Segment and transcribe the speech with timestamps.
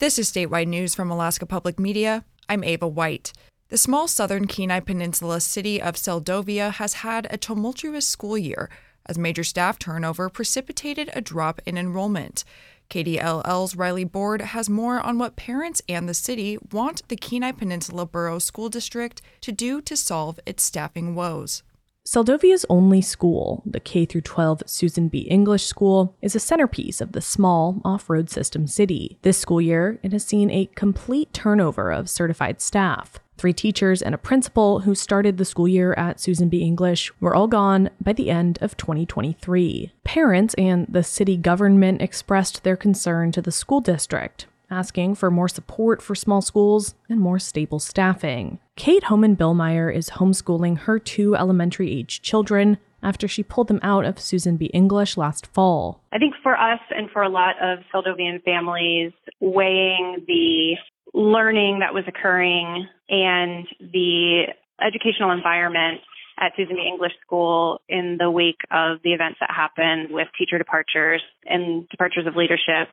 [0.00, 2.24] This is statewide news from Alaska Public Media.
[2.48, 3.34] I'm Ava White.
[3.68, 8.70] The small southern Kenai Peninsula city of Seldovia has had a tumultuous school year
[9.04, 12.44] as major staff turnover precipitated a drop in enrollment.
[12.88, 18.06] KDLL's Riley Board has more on what parents and the city want the Kenai Peninsula
[18.06, 21.62] Borough School District to do to solve its staffing woes.
[22.10, 25.20] Seldovia's only school, the K 12 Susan B.
[25.30, 29.20] English School, is a centerpiece of the small off-road system city.
[29.22, 33.20] This school year, it has seen a complete turnover of certified staff.
[33.38, 36.62] Three teachers and a principal who started the school year at Susan B.
[36.62, 39.92] English were all gone by the end of 2023.
[40.02, 45.48] Parents and the city government expressed their concern to the school district, asking for more
[45.48, 48.58] support for small schools and more stable staffing.
[48.76, 54.04] Kate Homan Billmeyer is homeschooling her two elementary age children after she pulled them out
[54.04, 54.66] of Susan B.
[54.66, 56.02] English last fall.
[56.12, 60.76] I think for us and for a lot of Seldovian families, weighing the
[61.12, 64.44] learning that was occurring and the
[64.80, 66.00] educational environment
[66.38, 66.88] at Susan B.
[66.90, 72.26] English School in the wake of the events that happened with teacher departures and departures
[72.26, 72.88] of leadership.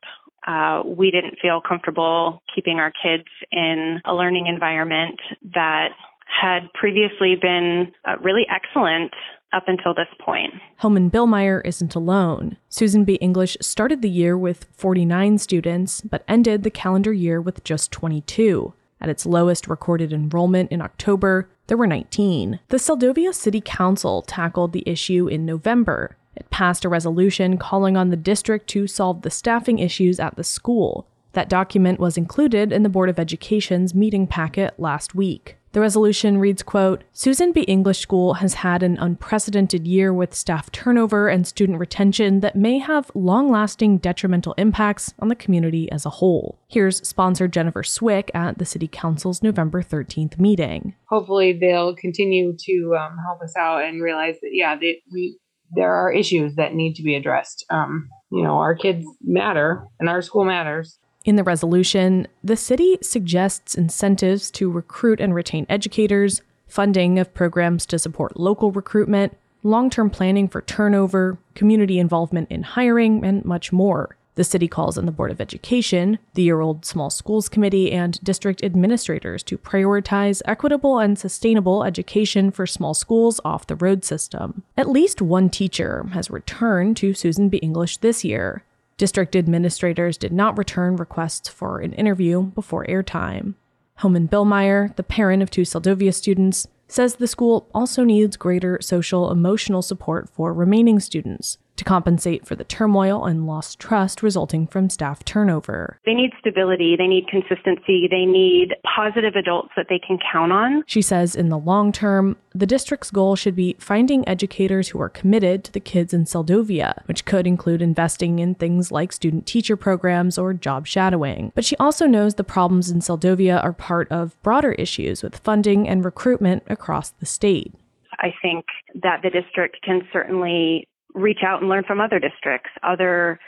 [0.46, 5.20] Uh, we didn't feel comfortable keeping our kids in a learning environment
[5.54, 5.88] that
[6.28, 9.12] had previously been uh, really excellent
[9.52, 10.52] up until this point.
[10.78, 12.58] Homan Billmeyer isn't alone.
[12.68, 13.14] Susan B.
[13.14, 18.74] English started the year with 49 students, but ended the calendar year with just 22.
[19.00, 22.60] At its lowest recorded enrollment in October, there were 19.
[22.68, 26.16] The Seldovia City Council tackled the issue in November.
[26.38, 30.44] It passed a resolution calling on the district to solve the staffing issues at the
[30.44, 31.08] school.
[31.32, 35.56] That document was included in the Board of Education's meeting packet last week.
[35.72, 37.62] The resolution reads, quote, Susan B.
[37.62, 42.78] English School has had an unprecedented year with staff turnover and student retention that may
[42.78, 46.58] have long-lasting detrimental impacts on the community as a whole.
[46.68, 50.94] Here's sponsor Jennifer Swick at the City Council's November 13th meeting.
[51.10, 55.38] Hopefully they'll continue to um, help us out and realize that, yeah, they, we
[55.74, 57.64] there are issues that need to be addressed.
[57.70, 60.98] Um, you know, our kids matter and our school matters.
[61.24, 67.86] In the resolution, the city suggests incentives to recruit and retain educators, funding of programs
[67.86, 73.72] to support local recruitment, long term planning for turnover, community involvement in hiring, and much
[73.72, 74.17] more.
[74.38, 78.20] The city calls on the Board of Education, the year old Small Schools Committee, and
[78.22, 84.62] district administrators to prioritize equitable and sustainable education for small schools off the road system.
[84.76, 87.56] At least one teacher has returned to Susan B.
[87.56, 88.62] English this year.
[88.96, 93.54] District administrators did not return requests for an interview before airtime.
[93.96, 99.32] Homan Billmeyer, the parent of two Seldovia students, says the school also needs greater social
[99.32, 104.90] emotional support for remaining students, to compensate for the turmoil and lost trust resulting from
[104.90, 105.98] staff turnover.
[106.04, 110.82] They need stability, they need consistency, they need positive adults that they can count on.
[110.86, 115.08] She says in the long term, the district's goal should be finding educators who are
[115.08, 119.76] committed to the kids in Seldovia, which could include investing in things like student teacher
[119.76, 121.52] programs or job shadowing.
[121.54, 125.88] But she also knows the problems in Seldovia are part of broader issues with funding
[125.88, 127.72] and recruitment across the state.
[128.20, 128.64] I think
[129.02, 133.38] that the district can certainly reach out and learn from other districts, other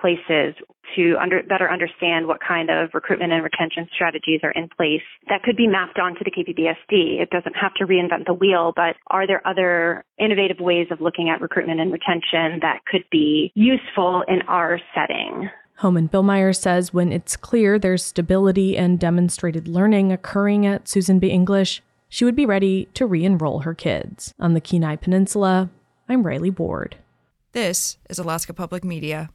[0.00, 0.54] places
[0.96, 5.42] to under, better understand what kind of recruitment and retention strategies are in place that
[5.42, 7.20] could be mapped onto the KPBSD.
[7.20, 11.28] It doesn't have to reinvent the wheel, but are there other innovative ways of looking
[11.28, 15.50] at recruitment and retention that could be useful in our setting?
[15.76, 21.28] Homan Billmeyer says when it's clear there's stability and demonstrated learning occurring at Susan B.
[21.28, 24.34] English, she would be ready to re enroll her kids.
[24.38, 25.70] On the Kenai Peninsula,
[26.08, 26.96] I'm Riley Board.
[27.52, 29.28] This is Alaska Public Media.